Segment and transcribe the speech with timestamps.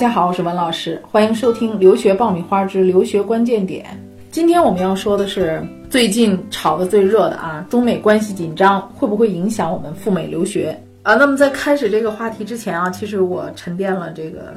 [0.00, 3.84] 大家好，我是文老师，欢迎收听《留学爆米花之留学关键点》。
[4.30, 11.16] 今天我们要说的是最近炒得最热的啊，中美关系紧张会不会影响我们赴美留学啊？
[11.16, 14.54] 那么在开始这个话题之前啊，其实我沉淀了这个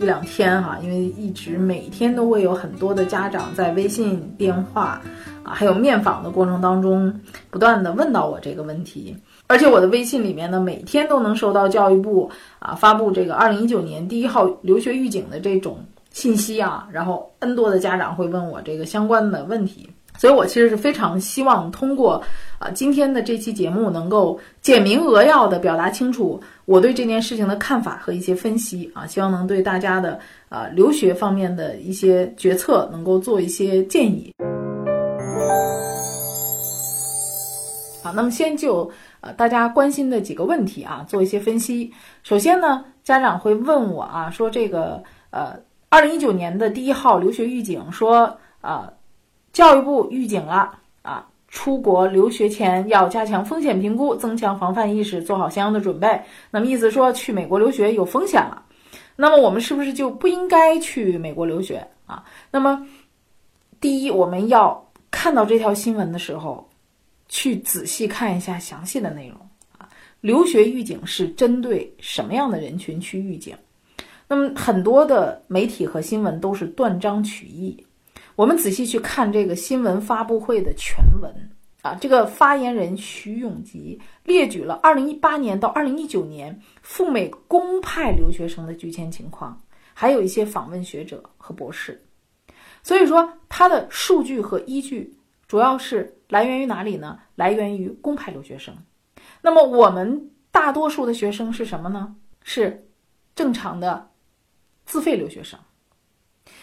[0.00, 5.00] 一两天哈，因为一直每天都会有很多的家长在微信、电话
[5.44, 7.20] 啊，还有面访的过程当中，
[7.50, 9.16] 不断的问到我这个问题。
[9.52, 15.76] 而且我的微信里面呢，每天都能收到教育部啊发布这个二零一九年第一号留学预警的这种
[16.10, 19.86] 信息啊，然后 N 多的家长会问我这个相关的问题，
[20.16, 22.22] 所以我其实是非常希望通过
[22.58, 34.32] 啊今天的这期节目能够简明扼要的表达清楚我对这件事情的看法和一些分析啊，希望能对大家的啊留学方面的一些决策能够做一些建议。
[38.02, 38.90] 好，那么先就。
[39.24, 41.88] 呃，大家关心的几个问题啊，做一些分析。
[42.24, 45.00] 首先呢，家长会问我啊，说这个
[45.30, 45.56] 呃，
[45.88, 48.92] 二零一九年的第一号留学预警说啊，
[49.52, 56.20] 教育部预警了啊，出国留学前要加强风险评估，增强防范意识，做好相应的准备。
[56.50, 58.60] 那么意思说去美国留学有风险了，
[59.14, 62.24] 那么我们是不是就不应该去美国留学啊？
[62.50, 62.84] 那么
[63.80, 66.68] 第一，我们要看到这条新闻的时候。
[67.32, 69.38] 去仔细看一下详细的内容
[69.78, 69.88] 啊！
[70.20, 73.56] 留学预警是针对什么样的人群去预警？
[74.28, 77.86] 那么很多的媒体和新闻都是断章取义。
[78.36, 81.34] 我们仔细去看这个新闻发布会的全文
[81.80, 89.58] 啊，这个发言人徐永吉列举了2018年到2019年赴美公派留学生的拒签情况，
[89.94, 91.98] 还有一些访问学者和博士。
[92.82, 95.14] 所以说，他的数据和依据
[95.52, 96.16] 主要是。
[96.28, 97.20] 来源于哪里呢？
[97.34, 98.74] 来源于公派留学生。
[99.42, 102.16] 那么我们大多数的学生是什么呢？
[102.42, 102.82] 是
[103.34, 104.10] 正常的
[104.86, 105.60] 自费留学生。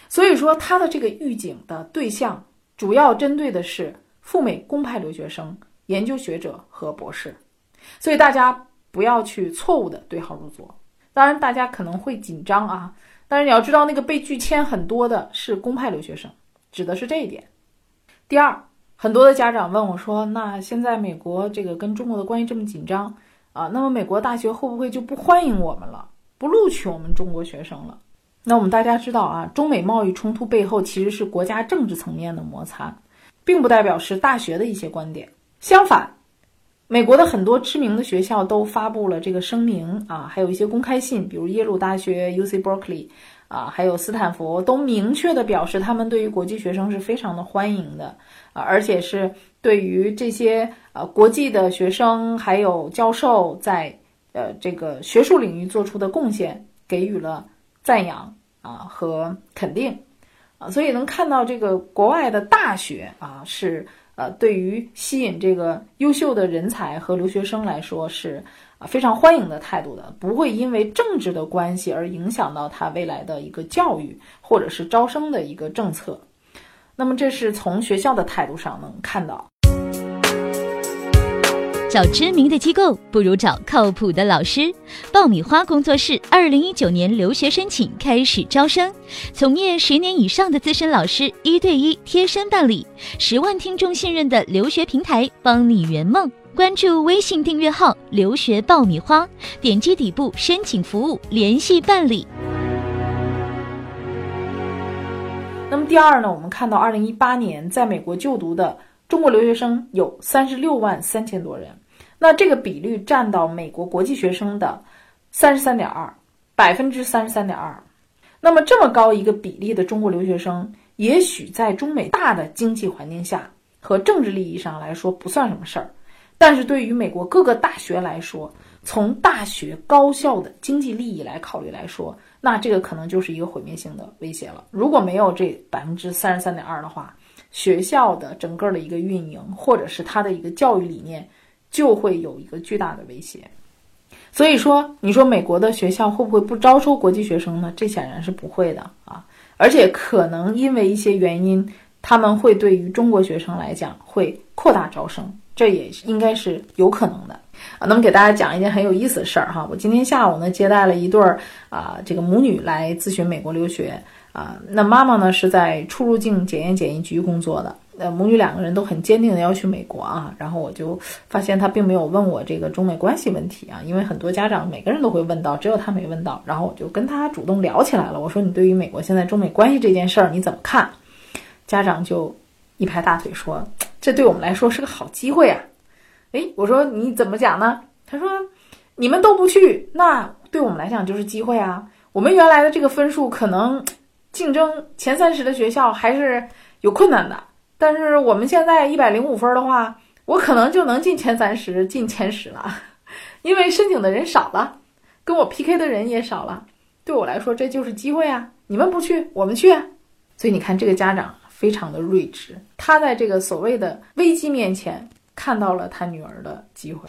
[0.08, 2.44] 所以说，他的这个预警的对象
[2.76, 5.56] 主要针对的是赴美公派留学生、
[5.86, 7.32] 研究学者和博士。
[8.00, 10.68] 所以大家不要去错误的对号入座。
[11.12, 12.92] 当然，大家可能会紧张啊，
[13.28, 16.28] 但是你要知道，那个被拒签很多的是公派留学生，
[16.72, 17.48] 指的是这一点。
[18.28, 18.60] 第二。
[19.02, 23.06] 很多的家长问我说：“那现在美国这个跟中国的关系这么紧张
[23.54, 26.06] 啊，那么美国大学会不会就不欢迎我们了，
[26.36, 27.96] 不录取我们中国学生了？”
[28.44, 32.94] 那我们大家知道啊，中美贸易冲突背后其实是国家政治层面的摩擦，
[33.42, 35.26] 并不代表是大学的一些观点。
[35.60, 36.06] 相反，
[36.86, 42.58] 美国的很多知名的学校都发布了这个声明啊，还有一些公开信，比如耶鲁大学、U.C.
[42.58, 43.08] Berkeley。
[43.50, 48.16] 啊，还有斯坦福都明确的表示，他们对于国际学生是非常的欢迎的，
[48.52, 53.98] 啊，而且是对于这些呃国际的学生还有教授在
[54.34, 57.44] 呃这个学术领域做出的贡献给予了
[57.82, 59.98] 赞扬啊和肯定，
[60.58, 63.84] 啊，所以能看到这个国外的大学啊是
[64.20, 68.44] 呃对于吸引这个优秀的人才和留学生来说是。
[68.80, 76.18] 啊，非常欢迎的态度的，不会因为政治的关系而影响到他未来的一个教育或者是招生的一个政策。
[76.96, 79.46] 那么，这是从学校的态度上能看到。
[81.90, 84.72] 找知名的机构不如找靠谱的老师。
[85.12, 88.94] 爆米花工作室二零一九年留学申请开始招生，
[89.32, 92.86] 从业十年以上的资深老师一对一贴身办理，
[93.18, 96.30] 十万听众信任的留学平台，帮你圆梦。
[96.54, 99.28] 关注微信订阅号“留学爆米花”，
[99.60, 102.24] 点击底部申请服务联系办理。
[105.68, 106.32] 那么第二呢？
[106.32, 108.78] 我们看到，二零一八年在美国就读的
[109.08, 111.68] 中国留学生有三十六万三千多人，
[112.22, 114.80] 那这个比率占到美国国际学生的
[115.30, 116.12] 三十三点二，
[116.54, 117.82] 百分之三十三点二。
[118.42, 123.50] 那么这么高一个比例的中国留学生，也许在中美大的经济环境下
[123.80, 125.90] 和政治利益上来说不算什么事儿。
[126.36, 128.52] 但是对于美国各个大学来说，
[128.82, 134.64] 从大学高校的经济利益来考虑来说，那这个可能就是一个毁灭性的威胁了。
[134.70, 137.14] 如果没有这百分之三十三点二的话，
[137.50, 141.28] 学校的整个的一个运营或者是它的一个教育理念，
[141.70, 143.40] 就会有一个巨大的威胁。
[144.32, 147.72] 所以说，你说美国的学校会不会不招收国际学生呢？
[147.76, 149.24] 这显然是不会的啊！
[149.56, 151.68] 而且可能因为一些原因，
[152.00, 155.32] 他们会对于中国学生来讲会扩大招生。
[155.56, 157.34] 这也应该是有可能的
[157.78, 157.86] 啊。
[157.86, 159.66] 那么给大家讲一件很有意思的事儿哈。
[159.70, 161.38] 我今天下午呢接待了一对儿
[161.68, 164.00] 啊，这个母女来咨询美国留学
[164.32, 167.76] 啊，那妈妈呢是在出入境检验检疫局工作的。
[168.00, 170.34] 呃，母女两个人都很坚定的要去美国啊。
[170.38, 170.98] 然后我就
[171.28, 176.42] 发现他并没有问我这个中美关系问题啊，因为很多家长每个人都会问到，只有他没问到。
[176.46, 178.18] 然后我就跟他主动聊起来了。
[178.18, 180.90] 我说：“你对于美国现在中美关系这件事儿你怎么看？”
[181.68, 182.34] 家长就
[182.78, 183.62] 一拍大腿说
[184.00, 185.60] ：“这对我们来说是个好机会啊！”
[186.32, 187.80] 诶，我说你怎么讲呢？
[188.06, 188.28] 他说
[188.96, 191.86] ：“你们都不去，那对我们来讲就是机会啊。
[192.12, 193.84] 我们原来的这个分数可能
[194.32, 196.42] 竞争前三十的学校还是
[196.80, 197.38] 有困难的。”
[197.80, 202.70] 但是我们现在一百零五分的话，我可能就能进前三十、进前十了，
[203.40, 204.80] 因为申请的人少了，
[205.24, 206.66] 跟我 PK 的人也少了。
[207.06, 208.50] 对我来说，这就是机会啊！
[208.66, 209.72] 你们不去，我们去。
[210.36, 217.08] 所以你看，这个家长非常的睿智，他在这个所谓的危机面前，看到了他女儿的机会。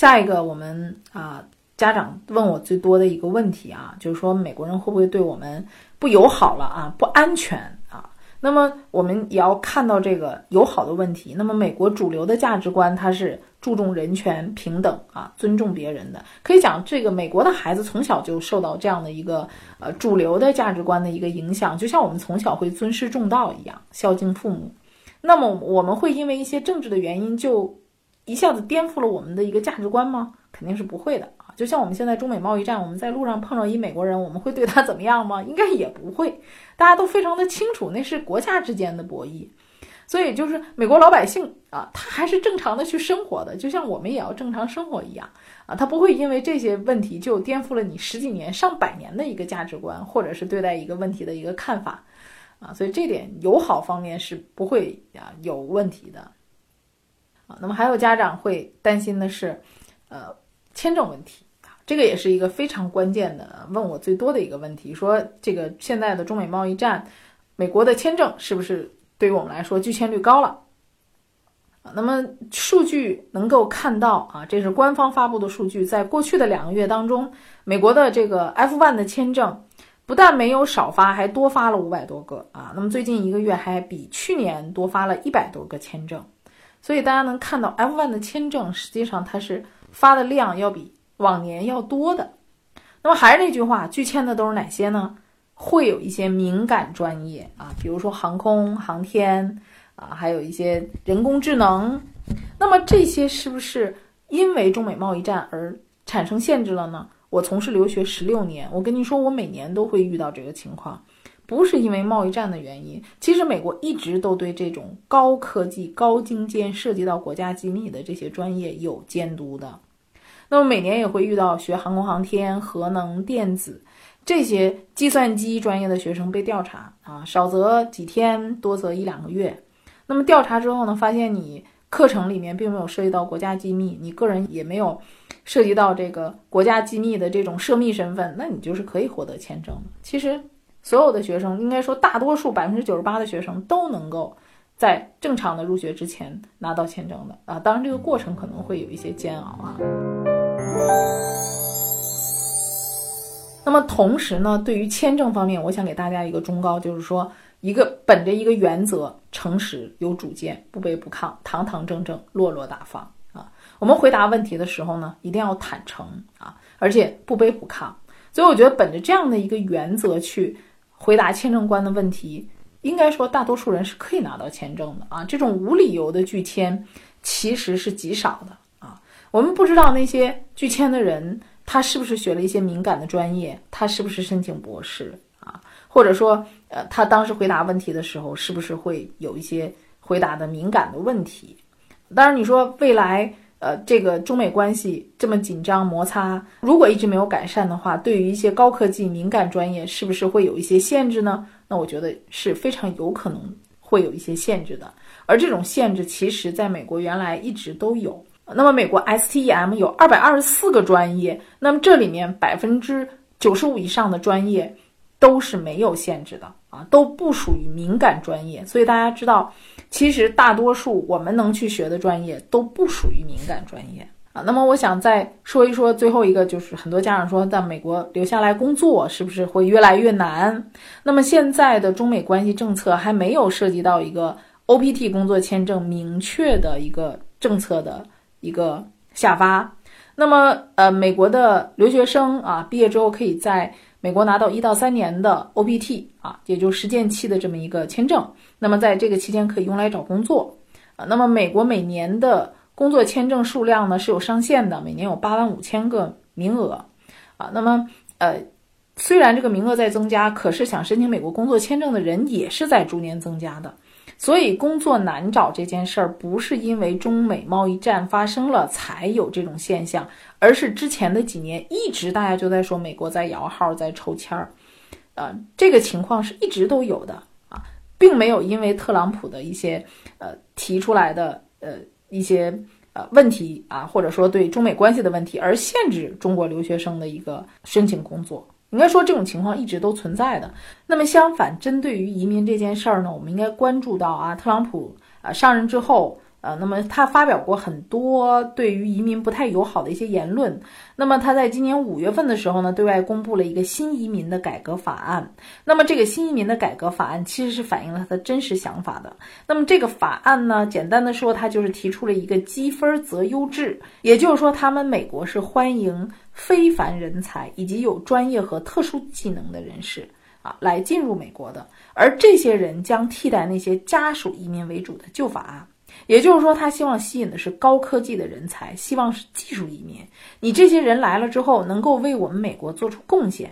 [0.00, 1.44] 下一个，我们啊，
[1.76, 5.62] 家长问我最多的一个问题啊，就是说美国人会不会对我们
[5.98, 7.58] 不友好了啊，不安全
[7.90, 8.08] 啊？
[8.40, 11.34] 那么我们也要看到这个友好的问题。
[11.36, 16.24] 那么美国主流的价值观，它是注重人权、平等啊，尊重别人的。
[16.42, 19.46] 可以讲，这个美国的孩子从小就受到这样的一个
[19.80, 24.74] 呃主流的价值观的一个影响，就像我们从小会尊师重道一样，孝敬父母。
[25.20, 27.78] 那么我们会因为一些政治的原因就。
[28.30, 30.32] 一下子颠覆了我们的一个价值观吗？
[30.52, 31.52] 肯定是不会的啊！
[31.56, 35.42] 就像我们现在中美贸易战，我们在路上碰到一美国人，我们会对他怎么样吗？
[35.50, 36.40] 应该也不会。
[36.76, 39.48] 大家都非常的清楚，那是国家之间的博弈。
[40.06, 45.28] 所以就是美国老百姓啊，他还是正常的去生活的，就像我们也要正常生活一样
[45.66, 45.74] 啊。
[45.74, 52.02] 他不会因为这些问题就颠覆了你十几年、上百年的一个价值观，或者是对待一个问题的一个看法
[52.58, 52.74] 啊。
[52.74, 56.30] 所以这点友好方面是不会啊有问题的。
[57.60, 59.60] 那么还有家长会担心的是，
[60.08, 60.34] 呃，
[60.74, 67.06] 签证问题啊，这个也是一个非常关键的，问我最多的一个问题，说这个现在的中美贸易战，
[67.56, 70.58] 美国的签证是不是对于我们来说拒签率高了？
[71.94, 77.32] 那么数据能够看到啊，这是官方发布的数据，在过去的两个月当中，
[77.64, 79.64] 美国的这个 F1 的签证
[80.04, 86.22] 不但没有少发，还多发了五百多个啊，那么最近一个月还比去年多发了一百多个签证。
[86.82, 92.32] 所以大家能看到，F1 的签证实际上它是发的量要比往年要多的。
[93.02, 95.16] 那么还是那句话，拒签的都是哪些呢？
[95.54, 99.60] 会有一些敏感专业啊，比如说航空航天
[99.94, 102.00] 啊，还有一些人工智能。
[102.58, 103.94] 那么这些是不是
[104.28, 107.06] 因为中美贸易战而产生限制了呢？
[107.28, 111.02] 我从事留学十六年，我跟你说，我每年都会遇到这个情况。
[111.50, 119.80] 不是因为贸易战的原因，其实美国一直都对这种高科技、高精尖、涉及到国家机密的这些专业有监督的。
[120.48, 123.82] 那么每年也会遇到学航空航天、核能、电子
[124.24, 129.64] 这些计算机专业的学生被调查啊，少则几天，多则一两个月。
[130.06, 134.96] 那么调查之后呢，发现你课程里面并没有涉及到国家机密，你个人也没有
[135.44, 139.76] 涉及到这个国家机密的这种涉密身份，那你就是可以获得签证。
[140.00, 140.40] 其实。
[140.82, 144.36] 所有的学生，应该说大多数百分之九十八的学生都能够
[144.76, 147.58] 在正常的入学之前拿到签证的啊。
[147.58, 149.76] 当然，这个过程可能会有一些煎熬啊。
[153.62, 163.52] 那么同时呢，对于签证方面，我想给大家一个忠告，就是说，一个本着一个原则，诚实有主见，不卑不亢，堂堂正正，落落大方啊。
[163.78, 167.92] 我们回答问题的时候呢，一定要坦诚啊，而且不卑不亢。
[168.32, 170.56] 所以我觉得，本着这样的一个原则去。
[171.02, 172.46] 回答签证官的问题，
[172.82, 175.24] 应该说大多数人是可以拿到签证的啊。
[175.24, 176.86] 这种无理由的拒签
[177.22, 179.00] 其实是极少的啊。
[179.30, 185.58] 我们不知道那些拒签的人，他是不是学了一些敏感的专业，他是不是申请博士啊？
[185.88, 191.56] 或者说，呃，他当时回答问题的时候，是不是会有一些回答的敏感的问题？
[192.14, 193.32] 当然，你说未来。
[193.60, 201.46] 呃，这个中美关系这么紧张摩擦，如果一直没有改善的话，对于一些高科技敏感专业，是不是会有一些限制呢？
[201.68, 203.40] 那我觉得是非常有可能
[203.78, 204.92] 会有一些限制的。
[205.26, 208.24] 而这种限制，其实在美国原来一直都有。
[208.46, 213.06] 那么美国 STEM 有二百二十四个专业，那么这里面百分之
[213.38, 214.74] 九十五以上的专业，
[215.18, 218.64] 都是没有限制的啊，都不属于敏感专业。
[218.64, 219.52] 所以大家知道，
[219.90, 224.42] 其实大多数我们能去学的专业都不属于敏感专业啊。
[224.46, 230.70] 那么我想再说一说最后一个，就是很多家长说，在美国留下来工作是不是会越来越难？
[231.02, 234.36] 那么现在的中美关系政策还没有涉及到一个
[234.66, 238.04] OPT 工作签证明确的一个政策的
[238.38, 239.76] 一个下发。
[240.14, 248.26] 那么，呃，美国的留学生啊，毕业之后可以在美国拿到一到三年的 OPT 啊，也就实践期的这么一个签证。
[248.58, 250.56] 那么在这个期间可以用来找工作
[250.96, 251.04] 啊。
[251.08, 256.84] 那么美国每年的工作签证数量呢是有上限的，每年有八万五千个名额
[257.36, 257.50] 啊。
[257.52, 257.86] 那么，
[258.18, 258.42] 呃，
[258.96, 263.74] 虽然这个名额在增加，可是想申请美国工作签证的人也是在逐年增加的。
[264.22, 270.06] 所以工作难找这件事儿，不是因为中美贸易战发生了才有这种现象，
[270.38, 274.52] 而是之前的几年一直大家就在说美国在摇号，在抽签儿，
[275.14, 277.14] 呃，这个情况是一直都有的
[277.48, 277.62] 啊，
[277.96, 279.82] 并没有因为特朗普的一些
[280.18, 281.78] 呃提出来的呃
[282.10, 282.52] 一些
[282.92, 288.46] 呃问题啊，或者说对中美关系的问题而限制中国留学生的一个申请工作。
[288.70, 290.52] 应该说这种情况一直都存在的。
[290.86, 296.18] 那么相反，针对于移民这件事儿呢，我们应该关注到啊，特朗普啊上任之后。
[296.42, 300.58] 呃，那么他发表过很多对于移民不太友好的一些言论。
[300.96, 305.34] 那么他在今年五月份的时候呢，对外公布了一个新移民的改革法案。
[305.64, 309.14] 那么这个新移民的改革法案其实是反映了他的真实想法的。
[309.46, 320.08] 那么这个法案呢，简单的说，他就是提出了一个积分择优制，也就是说，他们美国是欢迎非凡人才以及有专业和特殊技能的人士
[320.40, 325.66] 啊来进入美国的，而这些人将替代那些家属移民为主的旧法案。
[326.10, 330.04] 也就是说，他希望吸引的是高科技的人才，希望是技术移民。
[330.40, 333.48] 你这些人来了之后，能够为我们美国做出贡献。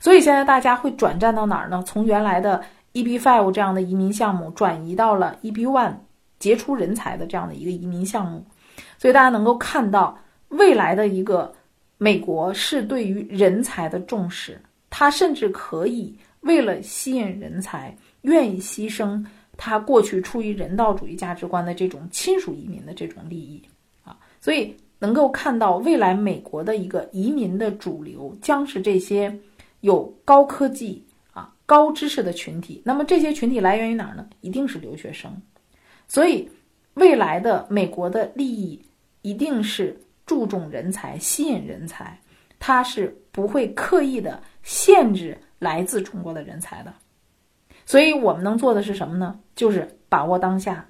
[0.00, 1.84] 所以现在大家会转战到哪儿呢？
[1.86, 5.96] 从原来的 EB Five 这样的移民项目转移到了 EB One
[6.38, 8.42] 杰出人才的这样的一个移民项目。
[8.96, 11.52] 所以大家能够看到，未来的一个
[11.98, 19.22] 美国是对于人才的重视，他甚至可以为了吸引人才，愿意牺牲。
[19.58, 23.60] 他过去出于人道主义价值观的这种亲属移民的这种利益
[24.04, 29.36] 啊，所以能够看到未来美国的一个移民的主流将是这些
[29.80, 32.80] 有高科技啊、高知识的群体。
[32.84, 34.24] 那么这些群体来源于哪儿呢？
[34.40, 35.30] 一定是留学生。
[36.06, 36.48] 所以
[36.94, 38.80] 未来的美国的利益
[39.22, 42.16] 一定是注重人才、吸引人才，
[42.60, 46.94] 它是不会刻意的限制来自中国的人才的。
[47.88, 49.40] 所以我们能做的是什么呢？
[49.56, 50.86] 就是把握当下，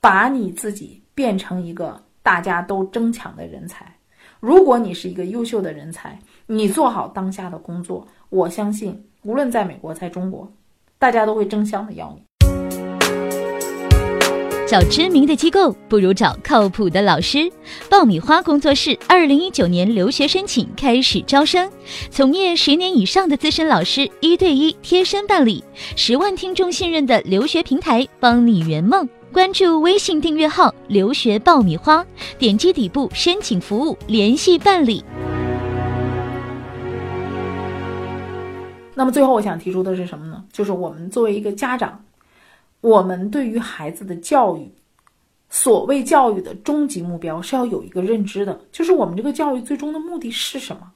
[0.00, 3.94] 把你自己变成一个大家都争抢的人才。
[4.40, 10.50] 如果你是一个优秀的人才，你做好当下的工作，我相信无论在美国在中国，
[10.98, 12.24] 大家都会争相的要你。
[14.72, 17.52] 找知名的机构不如找靠谱的老师。
[17.90, 21.70] 爆米花工作室二零一九年留学申请开始招生，
[22.08, 25.62] 从业十年以上的资深老师一对一贴身办理，
[25.94, 29.06] 十万听众信任的留学平台，帮你圆梦。
[29.30, 32.02] 关注微信订阅号“留学爆米花”，
[32.40, 35.04] 点击底部申请服务联系办理。
[38.94, 40.42] 那么最后我想提出的是什么呢？
[40.50, 42.02] 就是我们作为一个家长。
[42.82, 44.70] 我们对于孩子的教育，
[45.48, 50.92] 所谓教育的终极目标是要有一个认知的，就是我们这个教育最终的目的是什么。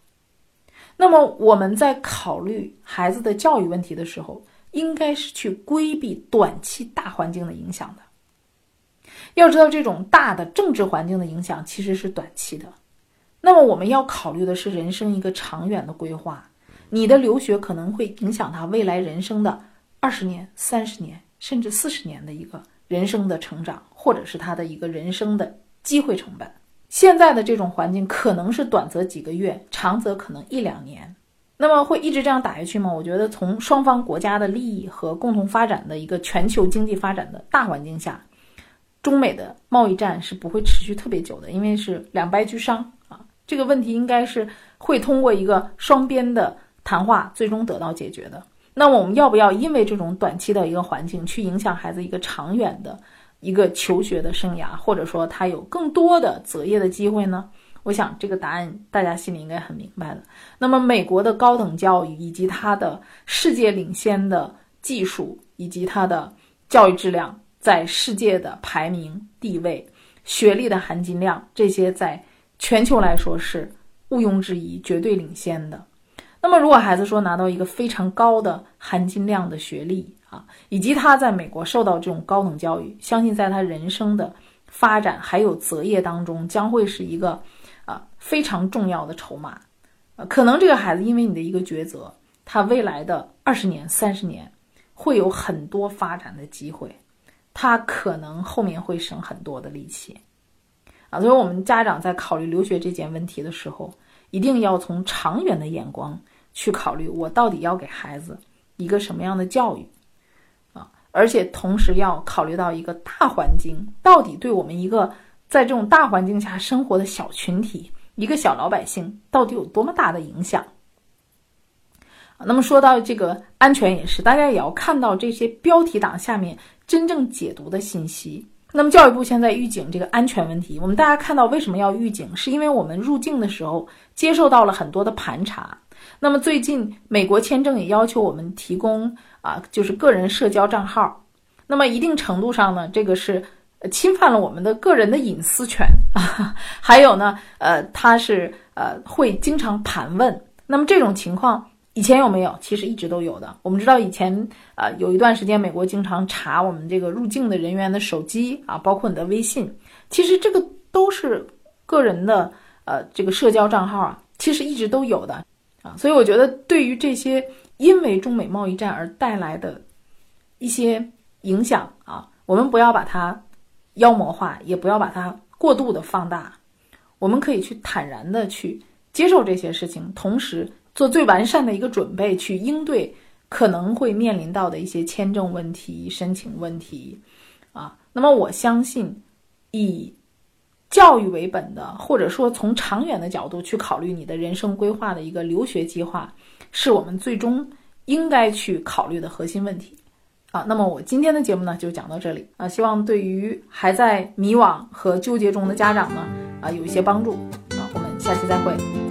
[0.96, 8.02] 那么我们在考虑孩子的教育问题的时候，应该是去规避短期大环境的影响的。
[9.34, 12.66] 要知道，这种大的政治环境的影响其实是短期的。
[13.40, 16.50] 那么我们要考虑的是人生一个长远的规划。
[16.90, 19.62] 你的留学可能会影响他未来人生的
[20.00, 21.20] 二十年、三十年。
[21.38, 26.50] 甚至四十年的一个人生的成长，或者是他的一个人生的机会成本。
[26.88, 31.14] 现在的这种环境可能是短则几个月，长则可能一两年。
[31.58, 32.92] 那么会一直这样打下去吗？
[32.92, 38.22] 我觉得从双方国家的利益和共同发展的一个全球经济发展的大环境下，
[39.02, 43.18] 中美的贸易战是不会持续特别久的，因为是两败俱伤啊。
[43.46, 48.42] 这个问题应该是会通过一个双边的谈话最终得到解决的。
[48.78, 52.98] 那我们要不要因为这种短期的一个环境去影响孩子一个长远的
[53.40, 57.48] 一个求学的生涯，或者说他有更多的择业的机会呢？
[57.84, 60.22] 我想这个答案大家心里应该很明白了。
[60.58, 66.30] 那么美国的高等教育以及它的世界领先的技术以及它的
[66.68, 69.86] 教育质量，在世界的排名地位、
[70.24, 72.22] 学历的含金量，这些在
[72.58, 73.72] 全球来说是
[74.10, 75.82] 毋庸置疑、绝对领先的。
[76.46, 84.32] 那么，如果孩子说拿到一个非常高的含金量的学历啊，以及他在美国受到这种高等教育，相信在他人生的
[84.68, 87.42] 发展还有择业当中，将会是一个
[87.84, 89.58] 啊非常重要的筹码。
[90.14, 94.48] 呃，可能这个孩子因为你的一个抉择，他未来的二十年、三十年
[94.94, 96.94] 会有很多发展的机会，
[97.54, 100.16] 他可能后面会省很多的力气
[101.10, 101.20] 啊。
[101.20, 103.92] 所以，我们家长在考虑留学这件问题的时候，
[104.30, 106.16] 一定要从长远的眼光
[106.56, 108.38] 去考虑，我到底要给孩子
[108.78, 109.86] 一个什么样的教育
[110.72, 110.90] 啊？
[111.10, 115.12] 而且同时要考虑到一个大环境到底对我们一个
[115.48, 117.92] 在这种大环境下生活的小群体。
[118.14, 120.66] 一个小老百姓到底有多么大的影响？
[122.38, 128.46] 那么说到这个安全也是，大家也要看到这些标题党下面真正解读的信息。
[128.76, 132.30] 那么教育部现在预警这个安全问题，我们大家看到为什么要预警？
[132.36, 135.76] 是因为我们入境的时候接受到了很多的盘查。
[136.20, 141.24] 那么最近美国签证也要求我们提供啊，就是个人社交账号。
[141.66, 143.42] 那么一定程度上呢，这个是。
[143.90, 150.40] 侵犯了我们的个人的隐私权啊， 还有呢，呃，他是呃会经常盘问。
[150.66, 151.64] 那么这种情况
[151.96, 152.54] 以前有没有？
[152.60, 153.56] 其实一直都有的。
[153.62, 159.74] 我们知道以前啊有一段时间，美国经常查我们这个入境的人员的手机啊，包括你的微信。
[160.10, 160.62] 其实这个
[160.92, 161.46] 都是
[161.86, 162.52] 个人的
[162.84, 165.42] 呃这个社交账号啊，其实一直都有的
[165.80, 165.96] 啊。
[165.96, 167.42] 所以我觉得对于这些
[167.78, 169.80] 因为中美贸易战而带来的
[170.58, 171.02] 一些
[171.40, 173.42] 影响啊，我们不要把它。
[173.94, 176.52] 妖魔化也不要把它过度的放大，
[177.18, 178.78] 我们可以去坦然的去
[179.14, 183.14] 接受这些事情，同时做最完善的一个准备，去应对
[183.50, 187.16] 可能会面临到的一些签证问题、申请问题，
[187.72, 189.14] 啊，那么我相信，
[189.72, 190.12] 以
[190.88, 196.32] 教育为本的，或者说从长远的角度去考虑你的人生规划的一个留学计划，
[196.72, 197.68] 是我们最终
[198.06, 199.94] 应该去考虑的核心问题。
[200.50, 206.26] 啊，那么我今天的节目呢就讲到这里啊，希望对于还在迷惘和纠结中的家长呢
[206.62, 207.32] 啊有一些帮助
[207.72, 209.05] 啊，我们下期再会。